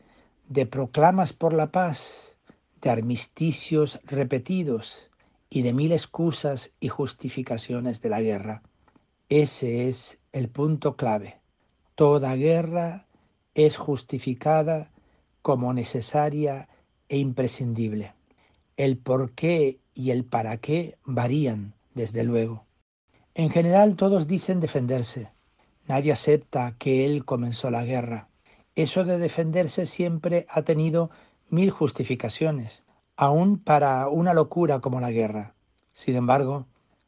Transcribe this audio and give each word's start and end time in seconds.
de 0.49 0.67
proclamas 0.67 1.33
por 1.33 1.53
la 1.53 1.73
paz, 1.73 2.37
de 2.81 2.91
armisticios 2.91 4.01
repetidos, 4.05 5.06
y 5.49 5.62
de 5.62 5.73
mil 5.73 5.93
excusas 5.93 6.73
y 6.81 6.89
justificaciones 6.89 8.01
de 8.01 8.09
la 8.09 8.21
guerra. 8.21 8.62
Ese 9.29 9.89
es 9.89 10.19
el 10.33 10.49
punto 10.49 10.97
clave. 10.97 11.41
Toda 11.95 12.34
guerra 12.37 13.07
es 13.55 13.77
justificada 13.77 14.91
como 15.43 15.73
necesaria 15.73 16.69
e 17.09 17.19
imprescindible. 17.19 18.15
El 18.77 18.99
por 18.99 19.33
qué 19.33 19.79
y 19.95 20.11
el 20.11 20.25
para 20.25 20.59
qué 20.59 20.99
varían, 21.05 21.75
desde 21.95 22.25
luego. 22.25 22.67
En 23.34 23.51
general 23.51 23.97
todos 23.97 24.27
dicen 24.27 24.61
defenderse. 24.61 25.31
Nadie 25.87 26.13
acepta 26.13 26.75
que 26.78 27.07
él 27.07 27.25
comenzó 27.25 27.71
la 27.71 27.84
guerra. 27.84 28.28
Eso 28.75 29.05
de 29.05 29.19
defenderse 29.19 29.87
siempre 29.87 30.47
ha 30.51 30.63
tenido 30.63 31.11
mil 31.49 31.71
justificaciones 31.71 32.83
aún 33.16 33.59
para 33.59 34.09
una 34.09 34.34
locura 34.34 34.81
como 34.81 35.00
la 35.00 35.10
guerra. 35.10 35.54
Sin 35.94 36.16
embargo, 36.16 36.66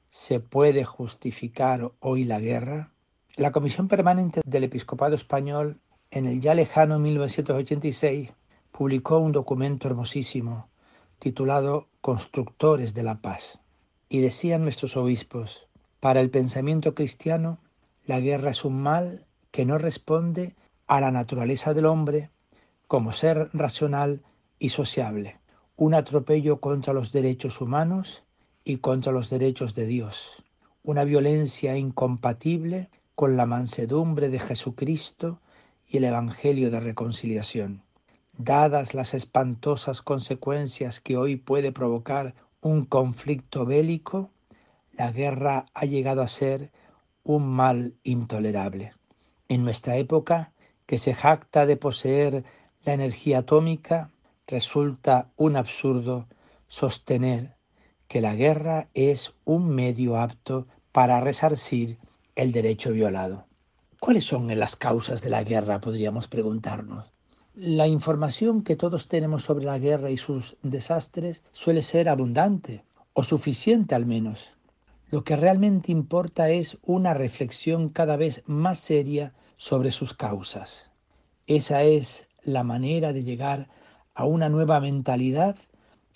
¿se 0.09 0.41
puede 0.41 0.85
justificar 0.85 1.93
hoy 2.01 2.25
la 2.25 2.41
guerra? 2.41 2.93
La 3.37 3.53
Comisión 3.53 3.89
Permanente 3.89 4.41
del 4.47 4.65
Episcopado 4.65 5.15
Español, 5.15 5.81
en 6.11 6.25
el 6.25 6.41
ya 6.41 6.55
lejano 6.55 6.99
1986, 6.99 8.31
publicó 8.73 9.19
un 9.19 9.33
documento 9.33 9.87
hermosísimo 9.87 10.69
titulado 11.19 11.89
Constructores 12.01 12.95
de 12.95 13.03
la 13.03 13.21
Paz. 13.21 13.59
Y 14.09 14.21
decían 14.21 14.63
nuestros 14.63 14.97
obispos, 14.97 15.69
para 16.01 16.21
el 16.21 16.31
pensamiento 16.31 16.95
cristiano, 16.95 17.59
la 18.07 18.19
guerra 18.21 18.53
es 18.53 18.65
un 18.65 18.81
mal 18.81 19.27
que 19.51 19.67
no 19.67 19.77
responde 19.77 20.57
a 20.87 21.03
la 21.03 21.11
naturaleza 21.11 21.75
del 21.75 21.85
hombre 21.85 22.31
como 22.87 23.13
ser 23.13 23.51
racional 23.53 24.23
y 24.59 24.71
sociable 24.71 25.38
un 25.79 25.95
atropello 25.95 26.61
contra 26.61 26.93
los 26.93 27.13
derechos 27.13 27.61
humanos 27.61 28.25
y 28.65 28.79
contra 28.79 29.13
los 29.13 29.31
derechos 29.31 29.77
de 29.77 29.87
Dios, 29.87 30.43
una 30.83 31.05
violencia 31.05 31.77
incompatible 31.77 32.91
con 33.15 33.37
la 33.37 33.47
mansedumbre 33.47 34.29
de 34.29 34.41
Jesucristo 34.41 35.41
y 35.87 35.99
el 35.99 36.05
Evangelio 36.05 36.73
de 36.73 36.81
reconciliación. 36.81 37.83
Dadas 38.37 38.93
las 38.93 39.15
espantosas 39.15 40.03
consecuencias 40.03 40.99
que 40.99 41.17
hoy 41.17 41.37
puede 41.37 41.71
provocar 41.71 42.35
un 42.61 42.85
conflicto 42.85 43.65
bélico, 43.65 44.33
la 44.95 45.13
guerra 45.13 45.67
ha 45.75 45.85
llegado 45.85 46.23
a 46.23 46.29
ser 46.29 46.73
un 47.23 47.49
mal 47.49 47.95
intolerable. 48.03 48.95
En 49.49 49.63
nuestra 49.63 49.97
época, 49.97 50.51
que 50.87 50.99
se 50.99 51.15
jacta 51.15 51.67
de 51.67 51.77
poseer 51.77 52.43
la 52.85 52.95
energía 52.95 53.39
atómica, 53.39 54.11
resulta 54.49 55.31
un 55.37 55.57
absurdo 55.57 56.27
sostener 56.67 57.55
que 58.09 58.23
la 58.23 58.35
guerra 58.35 58.89
es 58.95 59.35
un 59.45 59.69
medio 59.69 60.17
apto 60.17 60.67
para 60.91 61.21
resarcir 61.21 61.99
el 62.35 62.51
derecho 62.51 62.91
violado. 62.93 63.47
¿Cuáles 64.01 64.25
son 64.25 64.49
las 64.59 64.75
causas 64.75 65.21
de 65.21 65.29
la 65.29 65.45
guerra? 65.45 65.81
Podríamos 65.81 66.29
preguntarnos. 66.29 67.13
La 67.55 67.87
información 67.87 68.63
que 68.63 68.77
todos 68.77 69.09
tenemos 69.09 69.43
sobre 69.43 69.67
la 69.67 69.79
guerra 69.79 70.11
y 70.11 70.17
sus 70.17 70.57
desastres 70.63 71.43
suele 71.53 71.83
ser 71.83 72.09
abundante, 72.09 72.85
o 73.13 73.25
suficiente 73.25 73.95
al 73.95 74.07
menos. 74.07 74.55
Lo 75.11 75.25
que 75.25 75.37
realmente 75.37 75.93
importa 75.93 76.51
es 76.51 76.79
una 76.83 77.13
reflexión 77.13 77.89
cada 77.89 78.17
vez 78.17 78.43
más 78.47 78.79
seria 78.79 79.35
sobre 79.57 79.91
sus 79.91 80.15
causas. 80.15 80.93
Esa 81.47 81.83
es 81.83 82.29
la 82.45 82.63
manera 82.63 83.13
de 83.13 83.25
llegar 83.25 83.69
a 84.19 84.25
una 84.25 84.49
nueva 84.49 84.81
mentalidad 84.81 85.57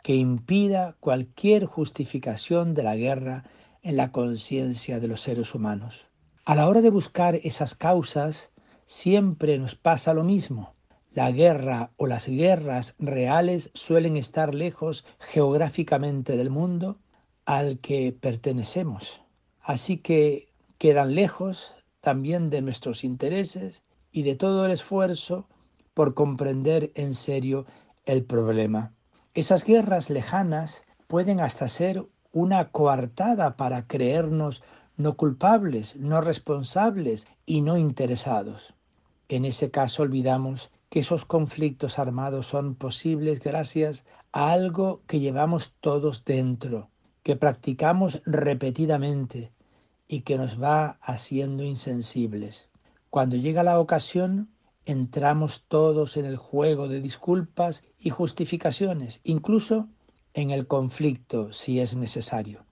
que 0.03 0.17
impida 0.17 0.97
cualquier 0.99 1.67
justificación 1.67 2.75
de 2.75 2.83
la 2.83 2.97
guerra 2.97 3.45
en 3.81 3.97
la 3.97 4.11
conciencia 4.11 4.99
de 4.99 5.07
los 5.07 5.21
seres 5.21 5.55
humanos. 5.55 6.09
A 6.45 6.57
la 6.57 6.69
hora 6.69 6.81
de 6.81 6.91
buscar 6.91 7.37
esas 7.45 7.77
causas, 7.77 8.51
siempre 8.87 9.57
nos 9.57 9.77
pasa 9.77 10.15
lo 10.15 10.25
mismo. 10.25 10.75
La 11.13 11.31
guerra 11.31 11.93
o 11.97 12.09
las 12.09 12.27
guerras 12.27 12.97
reales 12.99 13.71
suelen 13.75 14.17
estar 14.17 14.53
lejos 14.53 15.05
geográficamente 15.21 16.37
del 16.37 16.51
mundo 16.51 16.99
al 17.45 17.79
que 17.79 18.11
pertenecemos. 18.11 19.21
Así 19.61 19.99
que 19.99 20.49
quedan 20.77 21.15
lejos 21.15 21.73
también 22.01 22.51
de 22.51 22.63
nuestros 22.63 23.05
intereses 23.05 23.85
y 24.11 24.25
de 24.25 24.35
todo 24.35 24.67
el 24.67 24.73
esfuerzo 24.73 25.47
por 25.95 26.15
comprender 26.15 26.91
en 26.97 27.15
serio 27.15 27.65
el 28.05 28.25
problema. 28.25 28.93
Esas 29.35 29.65
guerras 29.65 30.11
lejanas 30.11 30.85
pueden 31.07 31.41
hasta 31.41 31.69
ser 31.69 32.07
una 32.33 32.71
coartada 32.71 33.57
para 33.57 33.87
creernos 33.87 34.63
no 34.97 35.17
culpables, 35.17 35.97
no 35.97 36.21
responsables 36.21 37.27
y 37.47 37.63
no 37.63 37.77
interesados. 37.77 38.75
En 39.29 39.45
ese 39.45 39.71
caso 39.71 40.03
olvidamos 40.03 40.71
que 40.91 41.01
esos 41.01 41.25
conflictos 41.25 41.99
armados 41.99 42.47
son 42.47 42.75
posibles 42.75 43.41
gracias 43.41 44.05
a 44.33 44.53
algo 44.53 45.01
que 45.07 45.21
llevamos 45.21 45.73
todos 45.81 46.25
dentro, 46.25 46.91
que 47.23 47.37
practicamos 47.37 48.23
repetidamente 48.27 49.53
y 50.07 50.21
que 50.21 50.37
nos 50.37 50.63
va 50.63 50.99
haciendo 51.01 51.65
insensibles. 51.65 52.69
Cuando 53.09 53.37
llega 53.37 53.63
la 53.63 53.81
ocasión, 53.81 54.51
entramos 54.84 55.64
todos 55.69 56.17
en 56.17 56.25
el 56.25 56.37
juego 56.37 56.88
de 56.88 57.00
disculpas 57.00 57.84
y 57.99 58.11
justificaciones, 58.11 59.20
incluso 59.25 59.88
en 60.34 60.50
el 60.50 60.67
conflicto 60.67 61.52
si 61.52 61.81
es 61.81 61.96
necesario. 61.96 62.64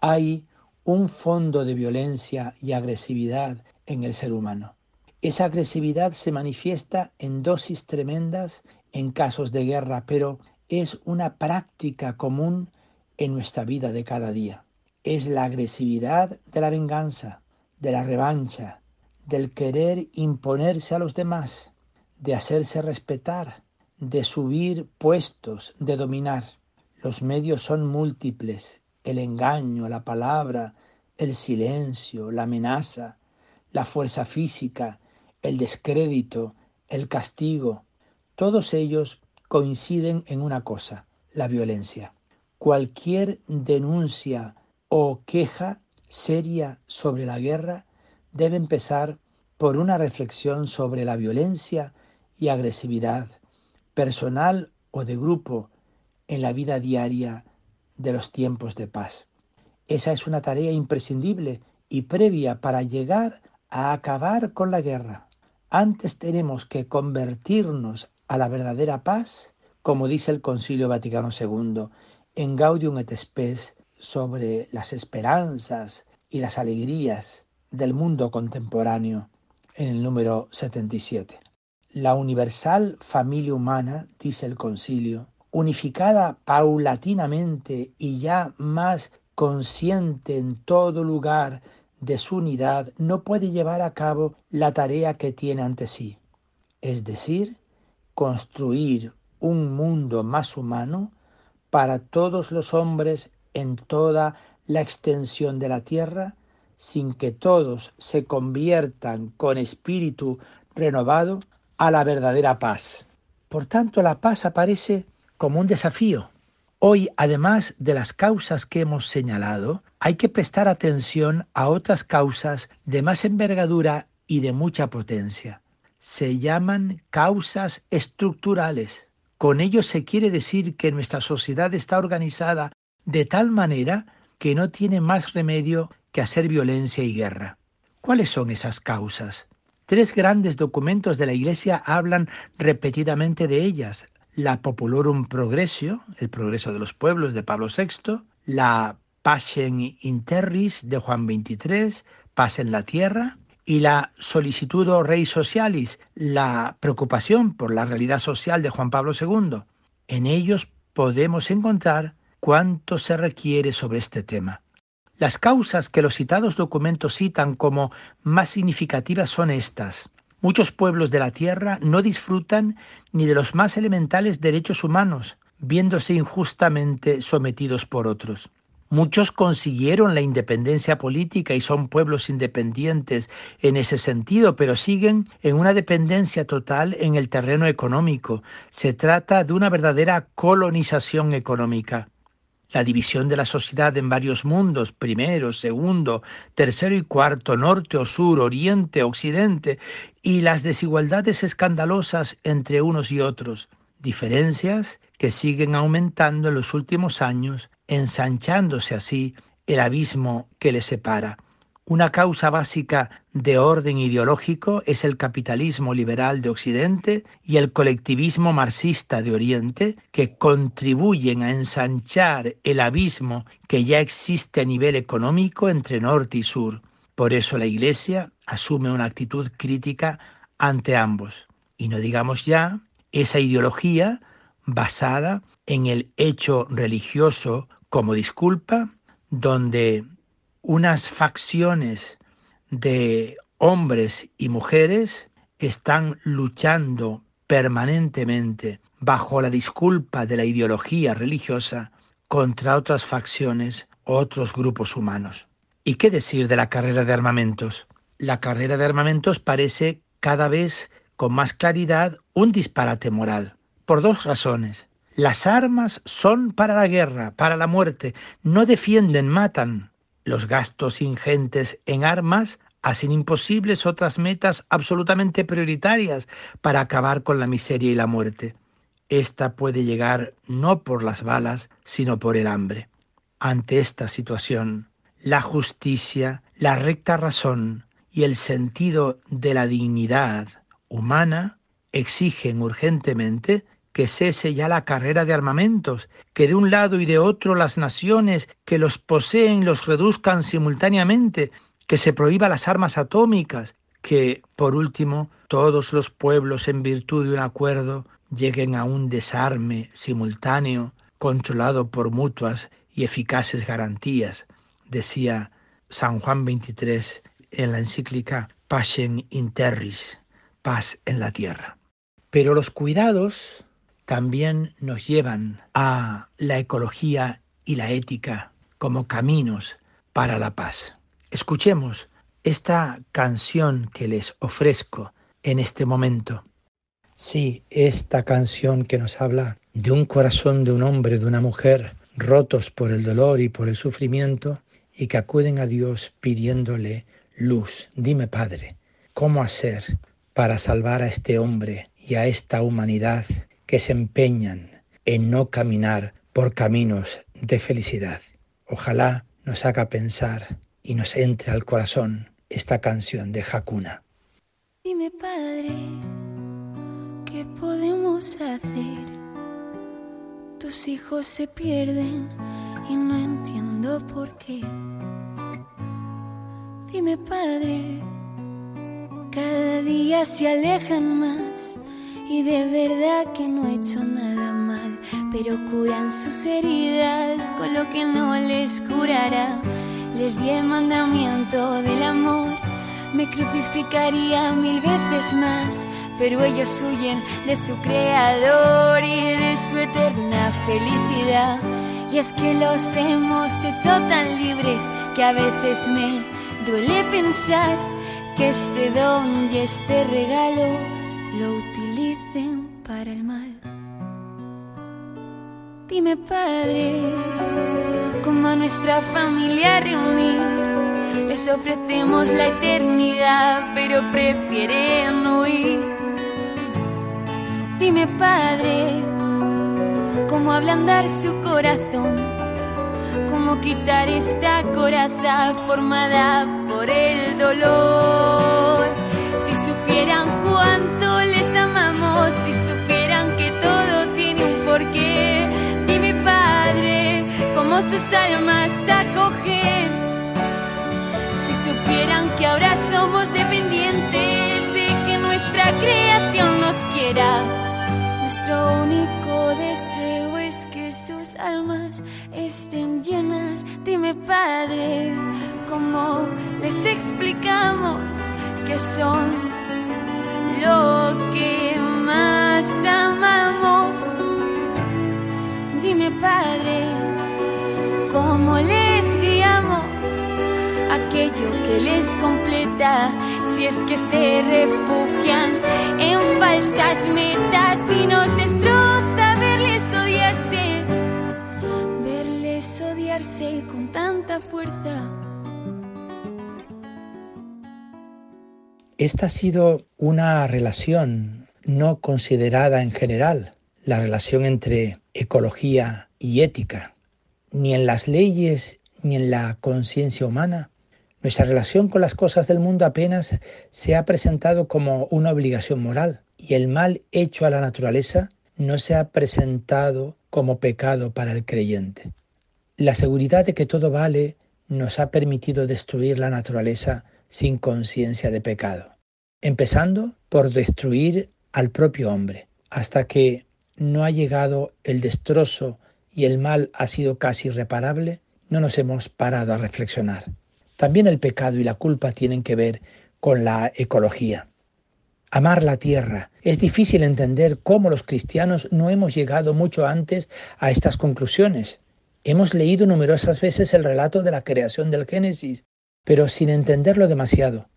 Hay 0.00 0.46
un 0.84 1.08
fondo 1.08 1.64
de 1.64 1.74
violencia 1.74 2.54
y 2.60 2.72
agresividad 2.72 3.64
en 3.86 4.04
el 4.04 4.14
ser 4.14 4.32
humano. 4.32 4.76
Esa 5.22 5.46
agresividad 5.46 6.12
se 6.12 6.32
manifiesta 6.32 7.12
en 7.18 7.42
dosis 7.42 7.86
tremendas 7.86 8.62
en 8.92 9.10
casos 9.10 9.52
de 9.52 9.64
guerra, 9.64 10.04
pero 10.06 10.38
es 10.68 11.00
una 11.04 11.36
práctica 11.36 12.16
común 12.16 12.70
en 13.16 13.32
nuestra 13.32 13.64
vida 13.64 13.92
de 13.92 14.04
cada 14.04 14.32
día. 14.32 14.64
Es 15.02 15.26
la 15.26 15.44
agresividad 15.44 16.38
de 16.44 16.60
la 16.60 16.68
venganza, 16.68 17.42
de 17.78 17.92
la 17.92 18.04
revancha, 18.04 18.82
del 19.26 19.52
querer 19.52 20.08
imponerse 20.12 20.94
a 20.94 20.98
los 20.98 21.14
demás, 21.14 21.72
de 22.18 22.34
hacerse 22.34 22.82
respetar, 22.82 23.62
de 23.98 24.24
subir 24.24 24.88
puestos, 24.98 25.74
de 25.78 25.96
dominar. 25.96 26.44
Los 27.02 27.22
medios 27.22 27.62
son 27.62 27.86
múltiples, 27.86 28.82
el 29.02 29.18
engaño, 29.18 29.88
la 29.88 30.04
palabra, 30.04 30.74
el 31.16 31.34
silencio, 31.34 32.30
la 32.30 32.42
amenaza, 32.42 33.18
la 33.70 33.84
fuerza 33.84 34.24
física, 34.24 35.00
el 35.42 35.58
descrédito, 35.58 36.54
el 36.88 37.08
castigo, 37.08 37.84
todos 38.34 38.74
ellos 38.74 39.20
coinciden 39.48 40.24
en 40.26 40.40
una 40.40 40.64
cosa, 40.64 41.06
la 41.32 41.46
violencia. 41.48 42.14
Cualquier 42.58 43.40
denuncia 43.46 44.56
o 44.88 45.20
queja 45.24 45.80
seria 46.08 46.80
sobre 46.86 47.26
la 47.26 47.38
guerra 47.38 47.86
debe 48.34 48.56
empezar 48.56 49.18
por 49.56 49.76
una 49.76 49.96
reflexión 49.96 50.66
sobre 50.66 51.04
la 51.04 51.16
violencia 51.16 51.94
y 52.36 52.48
agresividad 52.48 53.28
personal 53.94 54.72
o 54.90 55.04
de 55.04 55.16
grupo 55.16 55.70
en 56.26 56.42
la 56.42 56.52
vida 56.52 56.80
diaria 56.80 57.44
de 57.96 58.12
los 58.12 58.32
tiempos 58.32 58.74
de 58.74 58.88
paz. 58.88 59.28
Esa 59.86 60.10
es 60.10 60.26
una 60.26 60.42
tarea 60.42 60.72
imprescindible 60.72 61.60
y 61.88 62.02
previa 62.02 62.60
para 62.60 62.82
llegar 62.82 63.40
a 63.70 63.92
acabar 63.92 64.52
con 64.52 64.72
la 64.72 64.80
guerra. 64.80 65.28
Antes 65.70 66.18
tenemos 66.18 66.66
que 66.66 66.88
convertirnos 66.88 68.10
a 68.26 68.36
la 68.36 68.48
verdadera 68.48 69.04
paz, 69.04 69.54
como 69.82 70.08
dice 70.08 70.32
el 70.32 70.40
Concilio 70.40 70.88
Vaticano 70.88 71.28
II, 71.28 71.88
en 72.34 72.56
Gaudium 72.56 72.98
et 72.98 73.14
Spes 73.16 73.76
sobre 73.94 74.68
las 74.72 74.92
esperanzas 74.92 76.04
y 76.28 76.40
las 76.40 76.58
alegrías 76.58 77.43
del 77.76 77.94
mundo 77.94 78.30
contemporáneo 78.30 79.28
en 79.74 79.88
el 79.88 80.02
número 80.02 80.48
77. 80.52 81.40
La 81.90 82.14
universal 82.14 82.96
familia 83.00 83.54
humana, 83.54 84.06
dice 84.18 84.46
el 84.46 84.56
concilio, 84.56 85.26
unificada 85.50 86.38
paulatinamente 86.44 87.92
y 87.98 88.18
ya 88.18 88.52
más 88.58 89.12
consciente 89.34 90.36
en 90.36 90.56
todo 90.64 91.04
lugar 91.04 91.62
de 92.00 92.18
su 92.18 92.36
unidad, 92.36 92.92
no 92.98 93.22
puede 93.22 93.50
llevar 93.50 93.80
a 93.80 93.94
cabo 93.94 94.34
la 94.50 94.72
tarea 94.72 95.14
que 95.14 95.32
tiene 95.32 95.62
ante 95.62 95.86
sí, 95.86 96.18
es 96.80 97.04
decir, 97.04 97.56
construir 98.14 99.12
un 99.40 99.74
mundo 99.74 100.22
más 100.22 100.56
humano 100.56 101.12
para 101.70 101.98
todos 101.98 102.52
los 102.52 102.74
hombres 102.74 103.30
en 103.52 103.76
toda 103.76 104.36
la 104.66 104.80
extensión 104.80 105.58
de 105.58 105.68
la 105.68 105.80
tierra, 105.80 106.36
sin 106.76 107.14
que 107.14 107.32
todos 107.32 107.92
se 107.98 108.24
conviertan 108.24 109.28
con 109.36 109.58
espíritu 109.58 110.38
renovado 110.74 111.40
a 111.76 111.90
la 111.90 112.04
verdadera 112.04 112.58
paz. 112.58 113.06
Por 113.48 113.66
tanto, 113.66 114.02
la 114.02 114.20
paz 114.20 114.44
aparece 114.44 115.06
como 115.36 115.60
un 115.60 115.66
desafío, 115.66 116.30
Hoy, 116.86 117.08
además 117.16 117.74
de 117.78 117.94
las 117.94 118.12
causas 118.12 118.66
que 118.66 118.80
hemos 118.80 119.08
señalado, 119.08 119.82
hay 120.00 120.16
que 120.16 120.28
prestar 120.28 120.68
atención 120.68 121.46
a 121.54 121.68
otras 121.70 122.04
causas 122.04 122.68
de 122.84 123.00
más 123.00 123.24
envergadura 123.24 124.08
y 124.26 124.40
de 124.40 124.52
mucha 124.52 124.90
potencia. 124.90 125.62
Se 125.98 126.38
llaman 126.38 127.02
causas 127.08 127.86
estructurales. 127.88 129.08
Con 129.38 129.62
ello 129.62 129.82
se 129.82 130.04
quiere 130.04 130.30
decir 130.30 130.76
que 130.76 130.92
nuestra 130.92 131.22
sociedad 131.22 131.72
está 131.72 131.96
organizada 131.96 132.70
de 133.06 133.24
tal 133.24 133.50
manera 133.50 134.04
que 134.36 134.54
no 134.54 134.68
tiene 134.68 135.00
más 135.00 135.32
remedio 135.32 135.88
que 136.14 136.22
hacer 136.22 136.46
violencia 136.46 137.02
y 137.02 137.12
guerra. 137.12 137.58
¿Cuáles 138.00 138.30
son 138.30 138.52
esas 138.52 138.78
causas? 138.78 139.48
Tres 139.84 140.14
grandes 140.14 140.56
documentos 140.56 141.18
de 141.18 141.26
la 141.26 141.32
Iglesia 141.32 141.82
hablan 141.84 142.28
repetidamente 142.56 143.48
de 143.48 143.62
ellas 143.62 144.06
la 144.36 144.62
Populorum 144.62 145.26
Progressio, 145.26 146.02
el 146.18 146.28
progreso 146.28 146.72
de 146.72 146.78
los 146.78 146.94
pueblos 146.94 147.34
de 147.34 147.42
Pablo 147.42 147.66
VI, 147.66 148.20
la 148.46 148.96
Pacem 149.22 149.96
Interris 150.02 150.88
de 150.88 150.98
Juan 150.98 151.26
XXIII, 151.26 152.04
paz 152.34 152.60
en 152.60 152.70
la 152.70 152.84
tierra, 152.84 153.36
y 153.64 153.80
la 153.80 154.12
Solicitudo 154.16 155.02
Rei 155.02 155.26
Socialis, 155.26 155.98
la 156.14 156.76
preocupación 156.78 157.54
por 157.54 157.74
la 157.74 157.86
realidad 157.86 158.20
social 158.20 158.62
de 158.62 158.70
Juan 158.70 158.90
Pablo 158.90 159.12
II. 159.20 159.62
En 160.06 160.26
ellos 160.26 160.68
podemos 160.92 161.50
encontrar 161.50 162.14
cuánto 162.38 162.98
se 162.98 163.16
requiere 163.16 163.72
sobre 163.72 163.98
este 163.98 164.22
tema. 164.22 164.60
Las 165.16 165.38
causas 165.38 165.88
que 165.88 166.02
los 166.02 166.16
citados 166.16 166.56
documentos 166.56 167.14
citan 167.14 167.54
como 167.54 167.92
más 168.24 168.50
significativas 168.50 169.30
son 169.30 169.50
estas. 169.50 170.10
Muchos 170.40 170.72
pueblos 170.72 171.12
de 171.12 171.20
la 171.20 171.30
tierra 171.30 171.78
no 171.80 172.02
disfrutan 172.02 172.76
ni 173.12 173.24
de 173.24 173.34
los 173.34 173.54
más 173.54 173.76
elementales 173.76 174.40
derechos 174.40 174.82
humanos, 174.82 175.36
viéndose 175.60 176.14
injustamente 176.14 177.22
sometidos 177.22 177.86
por 177.86 178.08
otros. 178.08 178.50
Muchos 178.90 179.30
consiguieron 179.30 180.16
la 180.16 180.20
independencia 180.20 180.98
política 180.98 181.54
y 181.54 181.60
son 181.60 181.88
pueblos 181.88 182.28
independientes 182.28 183.30
en 183.60 183.76
ese 183.76 183.98
sentido, 183.98 184.56
pero 184.56 184.74
siguen 184.74 185.28
en 185.42 185.54
una 185.54 185.74
dependencia 185.74 186.44
total 186.44 186.96
en 186.98 187.14
el 187.14 187.28
terreno 187.28 187.66
económico. 187.66 188.42
Se 188.70 188.92
trata 188.94 189.44
de 189.44 189.52
una 189.52 189.70
verdadera 189.70 190.26
colonización 190.34 191.34
económica 191.34 192.08
la 192.74 192.82
división 192.82 193.28
de 193.28 193.36
la 193.36 193.44
sociedad 193.44 193.96
en 193.96 194.08
varios 194.08 194.44
mundos, 194.44 194.90
primero, 194.90 195.52
segundo, 195.52 196.22
tercero 196.56 196.94
y 196.96 197.02
cuarto, 197.02 197.56
norte 197.56 197.96
o 197.96 198.04
sur, 198.04 198.40
oriente, 198.40 199.04
occidente, 199.04 199.78
y 200.22 200.40
las 200.40 200.64
desigualdades 200.64 201.44
escandalosas 201.44 202.36
entre 202.42 202.82
unos 202.82 203.12
y 203.12 203.20
otros, 203.20 203.68
diferencias 204.00 204.98
que 205.18 205.30
siguen 205.30 205.76
aumentando 205.76 206.48
en 206.48 206.56
los 206.56 206.74
últimos 206.74 207.22
años, 207.22 207.70
ensanchándose 207.86 208.96
así 208.96 209.36
el 209.68 209.78
abismo 209.78 210.48
que 210.58 210.72
les 210.72 210.84
separa. 210.84 211.38
Una 211.86 212.10
causa 212.10 212.48
básica 212.48 213.10
de 213.34 213.58
orden 213.58 213.98
ideológico 213.98 214.82
es 214.86 215.04
el 215.04 215.18
capitalismo 215.18 215.92
liberal 215.92 216.40
de 216.40 216.48
Occidente 216.48 217.24
y 217.42 217.58
el 217.58 217.72
colectivismo 217.72 218.54
marxista 218.54 219.20
de 219.20 219.32
Oriente, 219.32 219.96
que 220.10 220.38
contribuyen 220.38 221.42
a 221.42 221.50
ensanchar 221.50 222.56
el 222.64 222.80
abismo 222.80 223.44
que 223.68 223.84
ya 223.84 224.00
existe 224.00 224.62
a 224.62 224.64
nivel 224.64 224.96
económico 224.96 225.68
entre 225.68 226.00
norte 226.00 226.38
y 226.38 226.42
sur. 226.42 226.80
Por 227.14 227.34
eso 227.34 227.58
la 227.58 227.66
Iglesia 227.66 228.32
asume 228.46 228.90
una 228.90 229.04
actitud 229.04 229.52
crítica 229.54 230.18
ante 230.56 230.96
ambos. 230.96 231.46
Y 231.76 231.88
no 231.88 231.98
digamos 231.98 232.46
ya 232.46 232.80
esa 233.12 233.40
ideología 233.40 234.22
basada 234.64 235.42
en 235.66 235.84
el 235.84 236.10
hecho 236.16 236.66
religioso 236.70 237.68
como 237.90 238.14
disculpa, 238.14 238.88
donde 239.28 240.04
unas 240.64 241.10
facciones 241.10 242.18
de 242.70 243.36
hombres 243.58 244.30
y 244.38 244.48
mujeres 244.48 245.28
están 245.58 246.18
luchando 246.24 247.22
permanentemente 247.46 248.80
bajo 248.98 249.42
la 249.42 249.50
disculpa 249.50 250.24
de 250.24 250.38
la 250.38 250.46
ideología 250.46 251.12
religiosa 251.12 251.92
contra 252.28 252.76
otras 252.76 253.04
facciones 253.04 253.86
o 254.04 254.16
otros 254.16 254.54
grupos 254.54 254.96
humanos. 254.96 255.46
¿Y 255.84 255.96
qué 255.96 256.10
decir 256.10 256.48
de 256.48 256.56
la 256.56 256.70
carrera 256.70 257.04
de 257.04 257.12
armamentos? 257.12 257.86
La 258.16 258.40
carrera 258.40 258.78
de 258.78 258.86
armamentos 258.86 259.40
parece 259.40 260.00
cada 260.20 260.48
vez 260.48 260.90
con 261.16 261.34
más 261.34 261.52
claridad 261.52 262.16
un 262.32 262.52
disparate 262.52 263.10
moral, 263.10 263.56
por 263.84 264.00
dos 264.00 264.24
razones. 264.24 264.86
Las 265.14 265.46
armas 265.46 266.00
son 266.06 266.52
para 266.52 266.74
la 266.74 266.88
guerra, 266.88 267.32
para 267.36 267.56
la 267.56 267.66
muerte, 267.66 268.14
no 268.42 268.64
defienden, 268.64 269.28
matan. 269.28 269.90
Los 270.24 270.48
gastos 270.48 271.02
ingentes 271.02 271.78
en 271.84 272.04
armas 272.04 272.58
hacen 272.80 273.12
imposibles 273.12 273.86
otras 273.86 274.18
metas 274.18 274.64
absolutamente 274.70 275.44
prioritarias 275.44 276.28
para 276.60 276.80
acabar 276.80 277.22
con 277.22 277.38
la 277.38 277.46
miseria 277.46 277.90
y 277.90 277.94
la 277.94 278.06
muerte. 278.06 278.54
Esta 279.08 279.54
puede 279.54 279.84
llegar 279.84 280.34
no 280.46 280.82
por 280.82 281.02
las 281.02 281.22
balas, 281.22 281.68
sino 281.84 282.18
por 282.18 282.36
el 282.36 282.46
hambre. 282.46 282.88
Ante 283.38 283.80
esta 283.80 284.08
situación, 284.08 284.88
la 285.20 285.42
justicia, 285.42 286.42
la 286.56 286.76
recta 286.76 287.16
razón 287.16 287.86
y 288.10 288.24
el 288.24 288.36
sentido 288.36 289.18
de 289.28 289.54
la 289.54 289.66
dignidad 289.66 290.48
humana 290.88 291.58
exigen 291.92 292.62
urgentemente 292.62 293.64
que 293.94 294.08
cese 294.08 294.54
ya 294.54 294.68
la 294.68 294.84
carrera 294.84 295.24
de 295.24 295.32
armamentos, 295.32 296.10
que 296.34 296.48
de 296.48 296.56
un 296.56 296.68
lado 296.70 297.00
y 297.00 297.06
de 297.06 297.20
otro 297.20 297.54
las 297.54 297.78
naciones 297.78 298.48
que 298.64 298.76
los 298.76 298.98
poseen 298.98 299.64
los 299.64 299.86
reduzcan 299.86 300.42
simultáneamente, 300.42 301.52
que 301.86 301.96
se 301.96 302.12
prohíba 302.12 302.48
las 302.48 302.66
armas 302.66 302.98
atómicas, 302.98 303.76
que, 304.02 304.42
por 304.56 304.74
último, 304.74 305.30
todos 305.46 305.92
los 305.92 306.10
pueblos 306.10 306.66
en 306.66 306.82
virtud 306.82 307.24
de 307.24 307.34
un 307.34 307.38
acuerdo 307.38 308.04
lleguen 308.34 308.74
a 308.74 308.82
un 308.82 309.08
desarme 309.08 309.90
simultáneo, 309.94 310.92
controlado 311.18 311.88
por 311.88 312.10
mutuas 312.10 312.70
y 312.92 313.04
eficaces 313.04 313.64
garantías, 313.64 314.46
decía 314.90 315.52
San 315.88 316.18
Juan 316.18 316.44
XXIII 316.44 317.22
en 317.52 317.70
la 317.70 317.78
encíclica 317.78 318.48
Pacem 318.66 319.22
in 319.30 319.52
Terris, 319.52 320.18
paz 320.62 320.98
en 321.04 321.20
la 321.20 321.30
tierra. 321.30 321.78
Pero 322.30 322.54
los 322.54 322.70
cuidados 322.70 323.63
también 324.04 324.74
nos 324.80 325.06
llevan 325.06 325.62
a 325.72 326.28
la 326.36 326.58
ecología 326.58 327.40
y 327.64 327.76
la 327.76 327.90
ética 327.90 328.52
como 328.78 329.06
caminos 329.06 329.76
para 330.12 330.38
la 330.38 330.54
paz. 330.54 330.94
Escuchemos 331.30 332.08
esta 332.44 333.00
canción 333.12 333.90
que 333.92 334.06
les 334.08 334.34
ofrezco 334.38 335.12
en 335.42 335.58
este 335.58 335.86
momento. 335.86 336.44
Sí, 337.16 337.62
esta 337.70 338.24
canción 338.24 338.84
que 338.84 338.98
nos 338.98 339.20
habla 339.20 339.56
de 339.72 339.92
un 339.92 340.04
corazón 340.04 340.64
de 340.64 340.72
un 340.72 340.82
hombre, 340.82 341.18
de 341.18 341.26
una 341.26 341.40
mujer, 341.40 341.94
rotos 342.16 342.70
por 342.70 342.90
el 342.90 343.04
dolor 343.04 343.40
y 343.40 343.48
por 343.48 343.68
el 343.68 343.76
sufrimiento, 343.76 344.60
y 344.94 345.06
que 345.06 345.16
acuden 345.16 345.58
a 345.58 345.66
Dios 345.66 346.12
pidiéndole 346.20 347.06
luz. 347.36 347.88
Dime, 347.96 348.28
Padre, 348.28 348.76
¿cómo 349.12 349.42
hacer 349.42 349.98
para 350.32 350.58
salvar 350.58 351.02
a 351.02 351.08
este 351.08 351.38
hombre 351.38 351.86
y 351.96 352.14
a 352.16 352.26
esta 352.26 352.62
humanidad 352.62 353.24
que 353.66 353.78
se 353.78 353.92
empeñan 353.92 354.82
en 355.04 355.30
no 355.30 355.50
caminar 355.50 356.14
por 356.32 356.54
caminos 356.54 357.20
de 357.34 357.58
felicidad? 357.58 358.20
Ojalá 358.66 359.26
nos 359.44 359.64
haga 359.64 359.88
pensar 359.88 360.58
y 360.82 360.94
nos 360.94 361.16
entre 361.16 361.52
al 361.52 361.64
corazón 361.64 362.30
esta 362.48 362.80
canción 362.80 363.32
de 363.32 363.42
Hakuna. 363.42 364.02
Dime, 364.82 365.10
Padre, 365.10 365.70
¿qué 367.24 367.44
podemos 367.58 368.34
hacer? 368.36 369.14
Tus 370.58 370.88
hijos 370.88 371.26
se 371.26 371.46
pierden 371.46 372.28
y 372.88 372.96
no 372.96 373.18
entiendo 373.18 374.06
por 374.06 374.36
qué. 374.38 374.60
Dime, 376.92 377.18
Padre, 377.18 378.00
cada 379.30 379.82
día 379.82 380.24
se 380.24 380.48
alejan 380.48 381.18
más 381.18 381.73
y 382.28 382.42
de 382.42 382.64
verdad 382.64 383.32
que 383.32 383.48
no 383.48 383.66
he 383.68 383.74
hecho 383.74 384.02
nada 384.04 384.52
mal, 384.52 384.98
pero 385.30 385.58
curan 385.70 386.12
sus 386.12 386.46
heridas 386.46 387.42
con 387.58 387.74
lo 387.74 387.88
que 387.90 388.04
no 388.04 388.34
les 388.34 388.80
curará 388.82 389.60
les 390.14 390.38
di 390.40 390.48
el 390.48 390.62
mandamiento 390.62 391.82
del 391.82 392.02
amor, 392.02 392.56
me 393.12 393.28
crucificaría 393.28 394.52
mil 394.52 394.80
veces 394.80 395.34
más, 395.34 395.86
pero 396.18 396.42
ellos 396.44 396.70
huyen 396.82 397.20
de 397.46 397.56
su 397.56 397.74
creador 397.82 399.02
y 399.02 399.20
de 399.20 399.56
su 399.68 399.78
eterna 399.78 400.52
felicidad. 400.66 401.58
Y 402.12 402.18
es 402.18 402.32
que 402.34 402.54
los 402.54 402.80
hemos 402.96 403.50
hecho 403.64 403.90
tan 404.08 404.38
libres 404.38 404.82
que 405.16 405.24
a 405.24 405.32
veces 405.32 405.88
me 405.88 406.22
duele 406.64 407.02
pensar 407.10 407.76
que 408.36 408.50
este 408.50 408.90
don 408.90 409.52
y 409.52 409.58
este 409.58 410.04
regalo 410.04 410.78
lo 411.40 411.73
el 413.08 413.24
mal. 413.24 413.60
Dime, 415.88 416.16
Padre 416.16 417.14
como 418.24 418.48
a 418.48 418.56
nuestra 418.56 419.02
familia 419.02 419.80
reunir. 419.80 420.40
Les 421.28 421.46
ofrecemos 421.48 422.30
la 422.30 422.46
eternidad, 422.46 423.72
pero 423.74 424.00
prefieren 424.10 425.26
huir. 425.26 425.80
Dime, 427.78 428.06
Padre, 428.06 429.02
cómo 430.28 430.52
ablandar 430.52 431.06
su 431.22 431.34
corazón, 431.42 432.16
cómo 433.30 433.60
quitar 433.60 434.08
esta 434.08 434.62
coraza 434.72 435.54
formada 435.66 436.46
por 436.66 436.88
el 436.88 437.38
dolor. 437.38 438.86
Si 439.44 439.52
supieran 439.52 440.28
cuánto 440.44 441.23
todo 443.62 444.08
tiene 444.14 444.44
un 444.44 444.64
porqué, 444.64 445.48
dime, 445.86 446.14
Padre 446.22 447.14
sus 447.82 448.12
almas 448.12 448.70
acogen. 448.88 449.90
Si 451.46 451.70
supieran 451.70 452.30
que 452.36 452.46
ahora 452.46 452.76
somos 452.92 453.32
dependientes 453.32 454.74
de 454.74 454.86
que 455.06 455.18
nuestra 455.18 455.72
creación 455.80 456.60
nos 456.60 456.76
quiera, 456.94 457.42
nuestro 458.20 458.82
único 458.82 459.54
deseo 459.56 460.38
es 460.38 460.56
que 460.72 460.92
sus 460.92 461.36
almas 461.36 462.02
estén 462.32 463.02
llenas. 463.02 463.64
Dime, 463.84 464.14
Padre, 464.14 465.14
¿cómo 465.68 466.28
les 466.60 466.86
explicamos 466.86 468.00
que 468.66 468.78
son 468.78 469.50
lo 470.62 471.32
que 471.34 471.93
más 472.04 472.64
amamos? 472.86 474.00
Dime, 475.82 476.10
Padre 476.20 477.04
cómo 478.14 478.58
les 478.58 479.04
guiamos 479.20 479.84
aquello 480.88 481.50
que 481.66 481.80
les 481.80 482.06
completa 482.22 483.10
si 483.50 483.66
es 483.66 483.74
que 483.88 483.96
se 483.96 484.42
refugian 484.42 485.50
en 485.98 486.18
falsas 486.38 487.08
metas 487.08 487.78
y 487.90 488.06
nos 488.06 488.28
destroza 488.36 489.26
verles 489.40 489.82
odiarse, 490.02 490.84
verles 492.04 492.80
odiarse 492.80 493.64
con 493.66 493.88
tanta 493.88 494.38
fuerza. 494.38 495.10
Esta 498.96 499.26
ha 499.26 499.30
sido 499.30 499.86
una 499.96 500.46
relación 500.46 501.43
no 501.66 502.00
considerada 502.00 502.82
en 502.82 502.90
general, 502.90 503.54
la 503.84 503.98
relación 503.98 504.44
entre 504.44 504.98
ecología 505.12 506.08
y 506.18 506.40
ética 506.40 506.94
ni 507.54 507.72
en 507.72 507.86
las 507.86 508.08
leyes 508.08 508.80
ni 509.02 509.16
en 509.16 509.30
la 509.30 509.56
conciencia 509.60 510.26
humana. 510.26 510.70
Nuestra 511.22 511.46
relación 511.46 511.88
con 511.88 512.00
las 512.00 512.14
cosas 512.14 512.48
del 512.48 512.58
mundo 512.58 512.84
apenas 512.84 513.38
se 513.70 513.94
ha 513.94 514.04
presentado 514.04 514.66
como 514.66 515.06
una 515.06 515.30
obligación 515.30 515.82
moral 515.82 516.22
y 516.36 516.54
el 516.54 516.68
mal 516.68 517.02
hecho 517.12 517.46
a 517.46 517.50
la 517.50 517.60
naturaleza 517.60 518.30
no 518.56 518.78
se 518.78 518.94
ha 518.94 519.08
presentado 519.10 520.16
como 520.30 520.58
pecado 520.58 521.12
para 521.12 521.32
el 521.32 521.44
creyente. 521.44 522.12
La 522.76 522.94
seguridad 522.94 523.46
de 523.46 523.54
que 523.54 523.66
todo 523.66 523.90
vale 523.90 524.36
nos 524.66 524.98
ha 524.98 525.10
permitido 525.10 525.66
destruir 525.66 526.18
la 526.18 526.30
naturaleza 526.30 527.04
sin 527.28 527.56
conciencia 527.56 528.30
de 528.32 528.40
pecado, 528.40 528.96
empezando 529.40 530.14
por 530.28 530.52
destruir 530.52 531.30
al 531.54 531.70
propio 531.70 532.12
hombre, 532.12 532.48
hasta 532.68 533.04
que 533.06 533.46
no 533.76 534.02
ha 534.04 534.10
llegado 534.10 534.72
el 534.82 535.00
destrozo 535.00 535.78
y 536.12 536.24
el 536.24 536.38
mal 536.38 536.70
ha 536.74 536.88
sido 536.88 537.16
casi 537.16 537.46
irreparable, 537.46 538.20
no 538.48 538.58
nos 538.58 538.76
hemos 538.76 539.08
parado 539.08 539.54
a 539.54 539.56
reflexionar. 539.56 540.24
También 540.76 541.06
el 541.06 541.20
pecado 541.20 541.56
y 541.58 541.62
la 541.62 541.74
culpa 541.74 542.10
tienen 542.10 542.42
que 542.42 542.56
ver 542.56 542.82
con 543.20 543.44
la 543.44 543.72
ecología. 543.76 544.48
amar 545.30 545.62
la 545.62 545.76
tierra. 545.76 546.30
Es 546.42 546.58
difícil 546.58 547.04
entender 547.04 547.58
cómo 547.62 547.88
los 547.88 548.02
cristianos 548.02 548.68
no 548.72 548.90
hemos 548.90 549.14
llegado 549.14 549.54
mucho 549.54 549.86
antes 549.86 550.28
a 550.58 550.72
estas 550.72 550.96
conclusiones. 550.96 551.78
Hemos 552.24 552.52
leído 552.52 552.84
numerosas 552.86 553.40
veces 553.40 553.74
el 553.74 553.84
relato 553.84 554.24
de 554.24 554.32
la 554.32 554.42
creación 554.42 554.90
del 554.90 555.06
Génesis, 555.06 555.64
pero 556.04 556.28
sin 556.28 556.50
entenderlo 556.50 557.06
demasiado. 557.06 557.68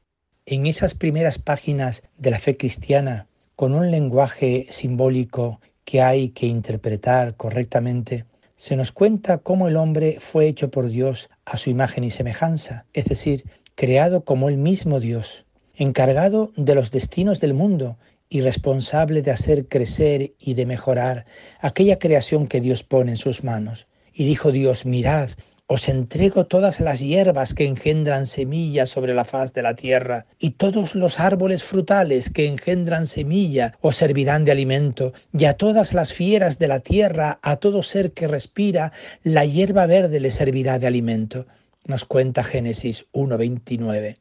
En 0.47 0.65
esas 0.65 0.95
primeras 0.95 1.37
páginas 1.37 2.01
de 2.17 2.31
la 2.31 2.39
fe 2.39 2.57
cristiana, 2.57 3.27
con 3.57 3.73
un 3.73 3.89
lenguaje 3.89 4.67
simbólico 4.69 5.59
que 5.83 5.99
hay 5.99 6.29
que 6.29 6.45
interpretar 6.45 7.35
correctamente, 7.35 8.25
se 8.55 8.75
nos 8.75 8.91
cuenta 8.91 9.39
cómo 9.39 9.67
el 9.67 9.77
hombre 9.77 10.19
fue 10.19 10.47
hecho 10.47 10.69
por 10.69 10.89
Dios 10.89 11.31
a 11.43 11.57
su 11.57 11.71
imagen 11.71 12.03
y 12.03 12.11
semejanza, 12.11 12.85
es 12.93 13.05
decir, 13.05 13.45
creado 13.73 14.23
como 14.23 14.47
el 14.47 14.57
mismo 14.57 14.99
Dios, 14.99 15.43
encargado 15.73 16.51
de 16.55 16.75
los 16.75 16.91
destinos 16.91 17.39
del 17.39 17.55
mundo 17.55 17.97
y 18.29 18.41
responsable 18.41 19.23
de 19.23 19.31
hacer 19.31 19.67
crecer 19.67 20.33
y 20.37 20.53
de 20.53 20.67
mejorar 20.67 21.25
aquella 21.59 21.97
creación 21.97 22.47
que 22.47 22.61
Dios 22.61 22.83
pone 22.83 23.09
en 23.09 23.17
sus 23.17 23.43
manos. 23.43 23.87
Y 24.13 24.27
dijo 24.27 24.51
Dios, 24.51 24.85
mirad, 24.85 25.31
os 25.67 25.89
entrego 25.89 26.45
todas 26.45 26.79
las 26.79 27.01
hierbas 27.01 27.53
que 27.53 27.65
engendran 27.65 28.25
semillas 28.25 28.89
sobre 28.89 29.13
la 29.13 29.25
faz 29.25 29.53
de 29.53 29.61
la 29.61 29.75
tierra, 29.75 30.25
y 30.39 30.51
todos 30.51 30.95
los 30.95 31.19
árboles 31.19 31.63
frutales 31.63 32.29
que 32.29 32.47
engendran 32.47 33.05
semilla 33.05 33.77
os 33.81 33.97
servirán 33.97 34.45
de 34.45 34.51
alimento, 34.51 35.13
y 35.37 35.45
a 35.45 35.53
todas 35.53 35.93
las 35.93 36.13
fieras 36.13 36.57
de 36.57 36.69
la 36.69 36.79
tierra, 36.79 37.39
a 37.41 37.57
todo 37.57 37.83
ser 37.83 38.13
que 38.13 38.27
respira, 38.27 38.93
la 39.23 39.45
hierba 39.45 39.85
verde 39.85 40.21
le 40.21 40.31
servirá 40.31 40.79
de 40.79 40.87
alimento. 40.87 41.45
Nos 41.85 42.05
cuenta 42.05 42.43
Génesis 42.43 43.05
1.29. 43.13 44.15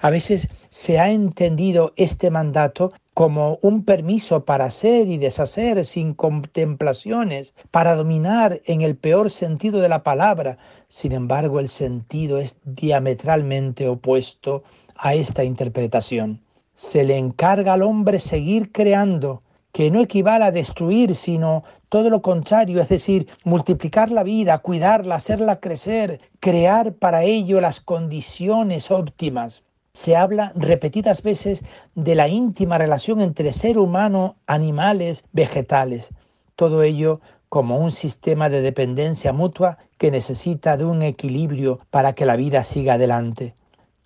A 0.00 0.10
veces 0.10 0.48
se 0.70 1.00
ha 1.00 1.10
entendido 1.10 1.92
este 1.96 2.30
mandato 2.30 2.92
como 3.14 3.58
un 3.62 3.84
permiso 3.84 4.44
para 4.44 4.66
hacer 4.66 5.08
y 5.08 5.18
deshacer 5.18 5.84
sin 5.84 6.14
contemplaciones, 6.14 7.52
para 7.72 7.96
dominar 7.96 8.60
en 8.66 8.82
el 8.82 8.96
peor 8.96 9.32
sentido 9.32 9.80
de 9.80 9.88
la 9.88 10.04
palabra. 10.04 10.58
Sin 10.86 11.10
embargo, 11.10 11.58
el 11.58 11.68
sentido 11.68 12.38
es 12.38 12.58
diametralmente 12.64 13.88
opuesto 13.88 14.62
a 14.94 15.14
esta 15.14 15.42
interpretación. 15.42 16.42
Se 16.74 17.02
le 17.02 17.16
encarga 17.16 17.72
al 17.72 17.82
hombre 17.82 18.20
seguir 18.20 18.70
creando, 18.70 19.42
que 19.72 19.90
no 19.90 20.00
equivale 20.00 20.44
a 20.44 20.52
destruir, 20.52 21.16
sino 21.16 21.64
todo 21.88 22.08
lo 22.08 22.22
contrario, 22.22 22.80
es 22.80 22.88
decir, 22.88 23.26
multiplicar 23.42 24.12
la 24.12 24.22
vida, 24.22 24.58
cuidarla, 24.58 25.16
hacerla 25.16 25.58
crecer, 25.58 26.20
crear 26.38 26.92
para 26.92 27.24
ello 27.24 27.60
las 27.60 27.80
condiciones 27.80 28.92
óptimas 28.92 29.64
se 29.98 30.14
habla 30.14 30.52
repetidas 30.54 31.24
veces 31.24 31.64
de 31.96 32.14
la 32.14 32.28
íntima 32.28 32.78
relación 32.78 33.20
entre 33.20 33.52
ser 33.52 33.78
humano, 33.78 34.36
animales, 34.46 35.24
vegetales. 35.32 36.10
Todo 36.54 36.84
ello 36.84 37.20
como 37.48 37.78
un 37.78 37.90
sistema 37.90 38.48
de 38.48 38.60
dependencia 38.60 39.32
mutua 39.32 39.78
que 39.98 40.12
necesita 40.12 40.76
de 40.76 40.84
un 40.84 41.02
equilibrio 41.02 41.80
para 41.90 42.12
que 42.12 42.26
la 42.26 42.36
vida 42.36 42.62
siga 42.62 42.92
adelante. 42.92 43.56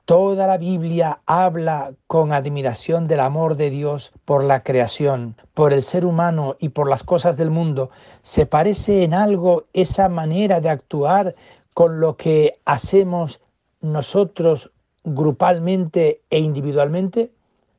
Toda 0.07 0.47
la 0.47 0.57
Biblia 0.57 1.21
habla 1.27 1.93
con 2.07 2.33
admiración 2.33 3.07
del 3.07 3.21
amor 3.21 3.57
de 3.57 3.69
Dios 3.69 4.13
por 4.25 4.45
la 4.45 4.63
creación, 4.63 5.37
por 5.53 5.75
el 5.75 5.83
ser 5.83 6.07
humano 6.07 6.57
y 6.59 6.71
por 6.71 6.89
las 6.89 7.03
cosas 7.03 7.37
del 7.37 7.51
mundo. 7.51 7.91
¿Se 8.23 8.47
parece 8.47 9.03
en 9.03 9.13
algo 9.13 9.65
esa 9.75 10.09
manera 10.09 10.63
de 10.63 10.71
actuar 10.71 11.35
con 11.75 12.01
lo 12.01 12.17
que 12.17 12.55
hacemos 12.65 13.43
nosotros 13.83 14.72
grupalmente 15.05 16.21
e 16.31 16.39
individualmente, 16.39 17.31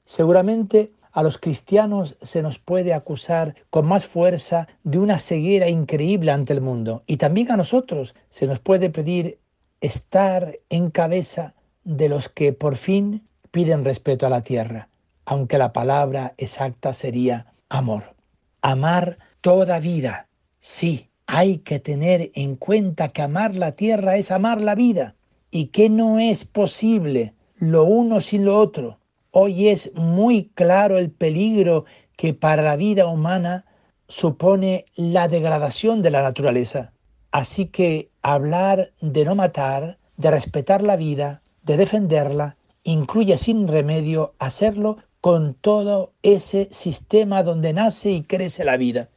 seguramente 0.05 0.91
a 1.11 1.21
los 1.21 1.37
cristianos 1.37 2.15
se 2.21 2.41
nos 2.41 2.57
puede 2.59 2.93
acusar 2.93 3.55
con 3.69 3.85
más 3.85 4.05
fuerza 4.05 4.67
de 4.83 4.97
una 4.97 5.19
ceguera 5.19 5.69
increíble 5.69 6.31
ante 6.31 6.53
el 6.53 6.61
mundo. 6.61 7.03
Y 7.05 7.17
también 7.17 7.51
a 7.51 7.57
nosotros 7.57 8.15
se 8.29 8.47
nos 8.47 8.59
puede 8.59 8.89
pedir 8.89 9.37
estar 9.79 10.57
en 10.69 10.89
cabeza 10.89 11.53
de 11.83 12.09
los 12.09 12.29
que 12.29 12.51
por 12.51 12.75
fin 12.75 13.27
piden 13.51 13.85
respeto 13.85 14.25
a 14.25 14.29
la 14.29 14.41
tierra, 14.41 14.89
aunque 15.25 15.59
la 15.59 15.71
palabra 15.71 16.33
exacta 16.37 16.93
sería 16.93 17.53
amor. 17.69 18.15
Amar 18.61 19.19
toda 19.41 19.79
vida. 19.79 20.27
Sí, 20.59 21.09
hay 21.27 21.59
que 21.59 21.79
tener 21.79 22.31
en 22.33 22.55
cuenta 22.55 23.09
que 23.09 23.21
amar 23.21 23.53
la 23.53 23.73
tierra 23.73 24.17
es 24.17 24.31
amar 24.31 24.61
la 24.61 24.73
vida 24.73 25.15
y 25.53 25.67
que 25.67 25.87
no 25.87 26.17
es 26.17 26.45
posible 26.45 27.35
lo 27.57 27.83
uno 27.83 28.21
sin 28.21 28.43
lo 28.43 28.57
otro. 28.57 28.97
Hoy 29.29 29.69
es 29.69 29.93
muy 29.93 30.49
claro 30.55 30.97
el 30.97 31.11
peligro 31.11 31.85
que 32.17 32.33
para 32.33 32.63
la 32.63 32.75
vida 32.75 33.05
humana 33.05 33.63
supone 34.07 34.85
la 34.95 35.27
degradación 35.27 36.01
de 36.01 36.09
la 36.09 36.23
naturaleza. 36.23 36.91
Así 37.29 37.67
que 37.67 38.09
hablar 38.23 38.93
de 38.99 39.25
no 39.25 39.35
matar, 39.35 39.99
de 40.17 40.31
respetar 40.31 40.81
la 40.81 40.95
vida, 40.95 41.43
de 41.61 41.77
defenderla, 41.77 42.57
incluye 42.83 43.37
sin 43.37 43.67
remedio 43.67 44.33
hacerlo 44.39 44.97
con 45.21 45.53
todo 45.53 46.13
ese 46.23 46.67
sistema 46.71 47.43
donde 47.43 47.73
nace 47.73 48.09
y 48.09 48.23
crece 48.23 48.65
la 48.65 48.77
vida. 48.77 49.09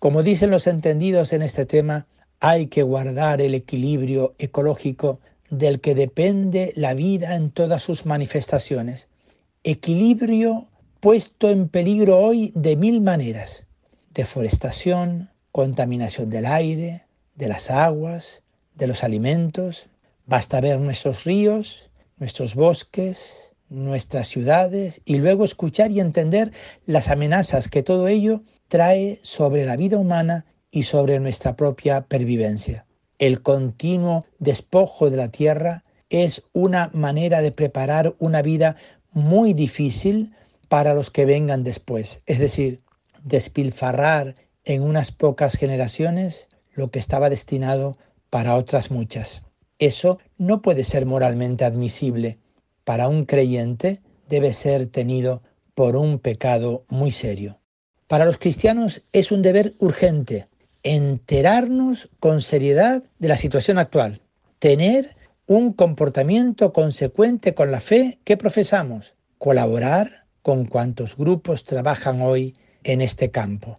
Como 0.00 0.24
dicen 0.24 0.50
los 0.50 0.66
entendidos 0.66 1.32
en 1.32 1.42
este 1.42 1.66
tema, 1.66 2.08
hay 2.40 2.66
que 2.66 2.82
guardar 2.82 3.40
el 3.40 3.54
equilibrio 3.54 4.34
ecológico 4.38 5.20
del 5.58 5.80
que 5.80 5.94
depende 5.94 6.72
la 6.76 6.94
vida 6.94 7.34
en 7.34 7.50
todas 7.50 7.82
sus 7.82 8.06
manifestaciones. 8.06 9.08
Equilibrio 9.62 10.68
puesto 11.00 11.50
en 11.50 11.68
peligro 11.68 12.18
hoy 12.18 12.52
de 12.54 12.76
mil 12.76 13.00
maneras. 13.00 13.66
Deforestación, 14.12 15.30
contaminación 15.52 16.30
del 16.30 16.46
aire, 16.46 17.06
de 17.34 17.48
las 17.48 17.70
aguas, 17.70 18.42
de 18.74 18.86
los 18.86 19.04
alimentos. 19.04 19.86
Basta 20.26 20.60
ver 20.60 20.78
nuestros 20.80 21.24
ríos, 21.24 21.90
nuestros 22.16 22.54
bosques, 22.54 23.52
nuestras 23.68 24.28
ciudades 24.28 25.00
y 25.04 25.18
luego 25.18 25.44
escuchar 25.44 25.90
y 25.90 26.00
entender 26.00 26.52
las 26.86 27.08
amenazas 27.08 27.68
que 27.68 27.82
todo 27.82 28.08
ello 28.08 28.42
trae 28.68 29.20
sobre 29.22 29.64
la 29.64 29.76
vida 29.76 29.98
humana 29.98 30.46
y 30.70 30.84
sobre 30.84 31.20
nuestra 31.20 31.56
propia 31.56 32.02
pervivencia. 32.02 32.86
El 33.18 33.42
continuo 33.42 34.24
despojo 34.40 35.08
de 35.08 35.16
la 35.16 35.28
tierra 35.28 35.84
es 36.10 36.42
una 36.52 36.90
manera 36.92 37.42
de 37.42 37.52
preparar 37.52 38.14
una 38.18 38.42
vida 38.42 38.76
muy 39.12 39.52
difícil 39.52 40.34
para 40.68 40.94
los 40.94 41.10
que 41.10 41.24
vengan 41.24 41.62
después. 41.62 42.22
Es 42.26 42.40
decir, 42.40 42.80
despilfarrar 43.22 44.34
en 44.64 44.82
unas 44.82 45.12
pocas 45.12 45.54
generaciones 45.54 46.48
lo 46.72 46.90
que 46.90 46.98
estaba 46.98 47.30
destinado 47.30 47.96
para 48.30 48.56
otras 48.56 48.90
muchas. 48.90 49.42
Eso 49.78 50.18
no 50.36 50.60
puede 50.60 50.82
ser 50.82 51.06
moralmente 51.06 51.64
admisible. 51.64 52.38
Para 52.84 53.08
un 53.08 53.26
creyente 53.26 54.00
debe 54.28 54.52
ser 54.52 54.86
tenido 54.86 55.42
por 55.74 55.96
un 55.96 56.18
pecado 56.18 56.84
muy 56.88 57.12
serio. 57.12 57.58
Para 58.08 58.24
los 58.24 58.38
cristianos 58.38 59.02
es 59.12 59.30
un 59.30 59.42
deber 59.42 59.74
urgente 59.78 60.48
enterarnos 60.84 62.10
con 62.20 62.42
seriedad 62.42 63.02
de 63.18 63.28
la 63.28 63.38
situación 63.38 63.78
actual, 63.78 64.20
tener 64.60 65.16
un 65.46 65.72
comportamiento 65.72 66.72
consecuente 66.72 67.54
con 67.54 67.72
la 67.72 67.80
fe 67.80 68.18
que 68.24 68.36
profesamos, 68.36 69.14
colaborar 69.38 70.26
con 70.42 70.66
cuantos 70.66 71.16
grupos 71.16 71.64
trabajan 71.64 72.20
hoy 72.20 72.54
en 72.84 73.00
este 73.00 73.30
campo. 73.30 73.76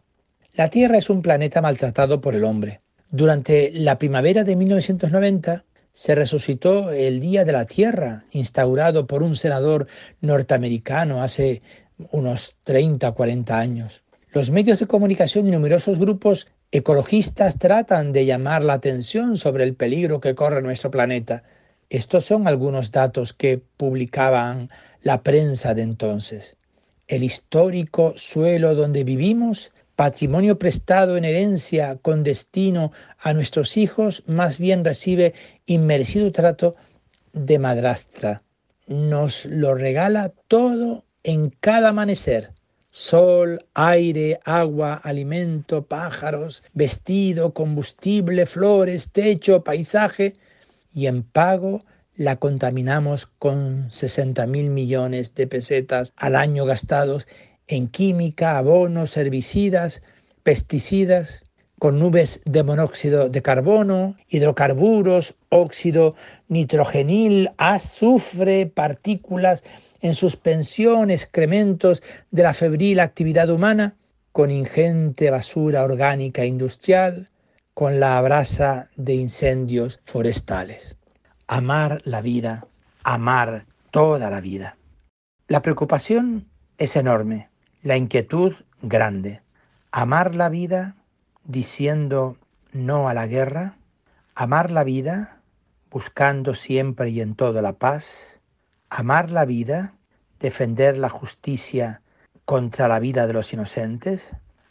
La 0.54 0.70
Tierra 0.70 0.98
es 0.98 1.10
un 1.10 1.22
planeta 1.22 1.62
maltratado 1.62 2.22
por 2.22 2.34
el 2.34 2.44
hombre. 2.44 2.82
Durante 3.12 3.72
la 3.72 4.00
primavera 4.00 4.44
de 4.44 4.56
1990 4.56 5.64
se 5.94 6.16
resucitó 6.16 6.92
el 6.92 7.20
Día 7.20 7.46
de 7.46 7.52
la 7.52 7.66
Tierra, 7.66 8.26
instaurado 8.32 9.06
por 9.06 9.22
un 9.22 9.36
senador 9.36 9.88
norteamericano 10.22 11.22
hace 11.22 11.62
unos 12.12 12.56
30 12.64 13.10
o 13.10 13.16
40 13.16 13.58
años. 13.58 14.02
Los 14.32 14.50
medios 14.50 14.80
de 14.80 14.88
comunicación 14.88 15.48
y 15.48 15.52
numerosos 15.52 15.98
grupos 15.98 16.48
Ecologistas 16.78 17.58
tratan 17.58 18.12
de 18.12 18.26
llamar 18.26 18.62
la 18.62 18.74
atención 18.74 19.38
sobre 19.38 19.64
el 19.64 19.76
peligro 19.76 20.20
que 20.20 20.36
corre 20.36 20.62
nuestro 20.62 20.92
planeta. 20.92 21.44
Estos 21.90 22.26
son 22.26 22.50
algunos 22.50 22.92
datos 22.92 23.32
que 23.32 23.62
publicaban 23.78 24.70
la 25.02 25.24
prensa 25.24 25.74
de 25.74 25.84
entonces. 25.84 26.58
El 27.08 27.24
histórico 27.24 28.14
suelo 28.18 28.76
donde 28.76 29.06
vivimos, 29.06 29.72
patrimonio 29.96 30.60
prestado 30.60 31.16
en 31.16 31.24
herencia 31.24 31.98
con 32.02 32.24
destino 32.24 32.92
a 33.20 33.32
nuestros 33.32 33.78
hijos, 33.78 34.24
más 34.28 34.58
bien 34.58 34.84
recibe 34.84 35.34
inmerecido 35.66 36.30
trato 36.34 36.76
de 37.32 37.58
madrastra. 37.58 38.42
Nos 38.86 39.46
lo 39.46 39.76
regala 39.76 40.34
todo 40.50 41.06
en 41.24 41.52
cada 41.52 41.88
amanecer 41.88 42.52
sol, 42.96 43.60
aire, 43.74 44.40
agua, 44.46 44.94
alimento, 45.04 45.86
pájaros, 45.86 46.64
vestido, 46.74 47.54
combustible, 47.54 48.46
flores, 48.46 49.12
techo, 49.12 49.66
paisaje, 49.66 50.32
y 50.94 51.08
en 51.08 51.24
pago 51.24 51.82
la 52.16 52.38
contaminamos 52.38 53.28
con 53.38 53.92
60 53.92 54.48
mil 54.48 54.70
millones 54.70 55.36
de 55.36 55.46
pesetas 55.46 56.14
al 56.16 56.38
año 56.38 56.64
gastados 56.64 57.28
en 57.68 57.90
química, 57.90 58.58
abonos, 58.58 59.18
herbicidas, 59.18 60.02
pesticidas, 60.44 61.44
con 61.78 62.00
nubes 62.00 62.42
de 62.46 62.64
monóxido 62.64 63.28
de 63.28 63.42
carbono, 63.42 64.16
hidrocarburos, 64.30 65.36
óxido 65.50 66.16
nitrogenil, 66.48 67.52
azufre, 67.58 68.68
partículas 68.68 69.64
en 70.06 70.14
suspensión, 70.14 71.10
excrementos 71.10 72.04
de 72.30 72.44
la 72.44 72.54
febril 72.54 73.00
actividad 73.00 73.50
humana, 73.50 73.96
con 74.32 74.52
ingente 74.52 75.32
basura 75.32 75.84
orgánica 75.84 76.44
e 76.44 76.48
industrial, 76.48 77.32
con 77.74 78.00
la 78.00 78.22
brasa 78.22 78.92
de 78.98 79.16
incendios 79.16 80.00
forestales. 80.04 80.96
Amar 81.48 82.04
la 82.06 82.22
vida, 82.22 82.68
amar 83.04 83.66
toda 83.90 84.30
la 84.30 84.42
vida. 84.42 84.78
La 85.48 85.64
preocupación 85.64 86.46
es 86.78 86.96
enorme, 86.96 87.50
la 87.82 87.98
inquietud 87.98 88.54
grande. 88.84 89.42
Amar 89.92 90.36
la 90.36 90.50
vida 90.50 90.96
diciendo 91.46 92.38
no 92.74 93.10
a 93.10 93.16
la 93.16 93.26
guerra, 93.26 93.78
amar 94.36 94.70
la 94.70 94.84
vida 94.84 95.42
buscando 95.90 96.54
siempre 96.54 97.10
y 97.10 97.22
en 97.22 97.34
todo 97.34 97.60
la 97.64 97.74
paz, 97.74 98.42
amar 98.90 99.32
la 99.32 99.46
vida, 99.46 99.94
defender 100.40 100.98
la 100.98 101.10
justicia 101.10 102.02
contra 102.46 102.88
la 102.88 103.00
vida 103.00 103.28
de 103.28 103.34
los 103.34 103.52
inocentes, 103.54 104.22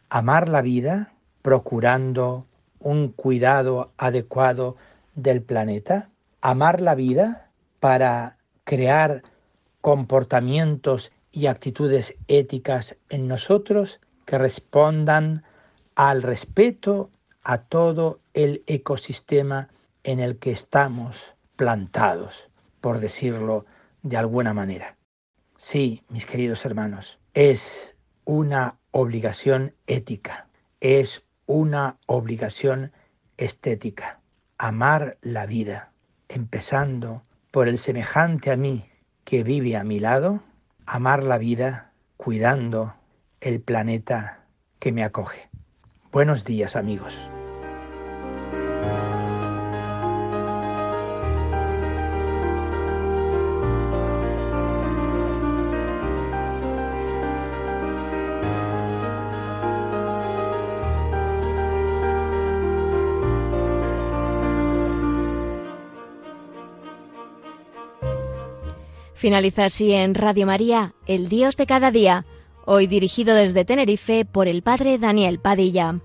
amar 0.09 0.49
la 0.49 0.63
vida 0.63 1.13
procurando 1.43 2.47
un 2.79 3.09
cuidado 3.09 3.93
adecuado 3.97 4.77
del 5.15 5.43
planeta, 5.43 6.11
amar 6.41 6.81
la 6.81 6.95
vida 6.95 7.51
para 7.81 8.37
crear 8.65 9.23
comportamientos 9.81 11.13
y 11.33 11.47
actitudes 11.47 12.15
éticas 12.29 12.97
en 13.09 13.29
nosotros 13.29 14.01
que 14.25 14.39
respondan 14.39 15.43
al 15.95 16.23
respeto 16.23 17.11
a 17.43 17.59
todo 17.59 18.21
el 18.33 18.63
ecosistema 18.67 19.69
en 20.03 20.21
el 20.21 20.39
que 20.39 20.53
estamos 20.53 21.35
plantados, 21.57 22.49
por 22.81 23.01
decirlo 23.01 23.67
de 24.05 24.17
alguna 24.17 24.55
manera. 24.55 24.97
Sí, 25.57 26.05
mis 26.09 26.27
queridos 26.27 26.65
hermanos, 26.65 27.19
es 27.33 27.97
una 28.25 28.79
obligación 28.93 29.75
ética, 29.87 30.47
es 30.81 31.25
una 31.47 31.99
obligación 32.07 32.93
estética, 33.39 34.21
amar 34.59 35.19
la 35.23 35.47
vida, 35.47 35.91
empezando 36.29 37.23
por 37.51 37.67
el 37.67 37.79
semejante 37.79 38.53
a 38.53 38.57
mí 38.57 38.89
que 39.25 39.43
vive 39.43 39.77
a 39.77 39.85
mi 39.85 39.99
lado, 39.99 40.41
amar 40.87 41.23
la 41.23 41.39
vida 41.39 41.93
cuidando 42.17 42.95
el 43.41 43.61
planeta 43.61 44.45
que 44.79 44.93
me 44.93 45.03
acoge. 45.03 45.49
Buenos 46.13 46.45
días 46.45 46.77
amigos. 46.77 47.34
Finaliza 69.25 69.65
así 69.65 69.95
en 69.95 70.15
Radio 70.15 70.45
María, 70.47 70.93
El 71.07 71.31
Dios 71.31 71.57
de 71.57 71.65
cada 71.65 71.91
día, 71.91 72.27
hoy 72.67 72.87
dirigido 72.87 73.35
desde 73.35 73.65
Tenerife 73.65 74.27
por 74.27 74.49
el 74.49 74.61
Padre 74.61 74.99
Daniel 74.99 75.39
Padilla. 75.39 76.03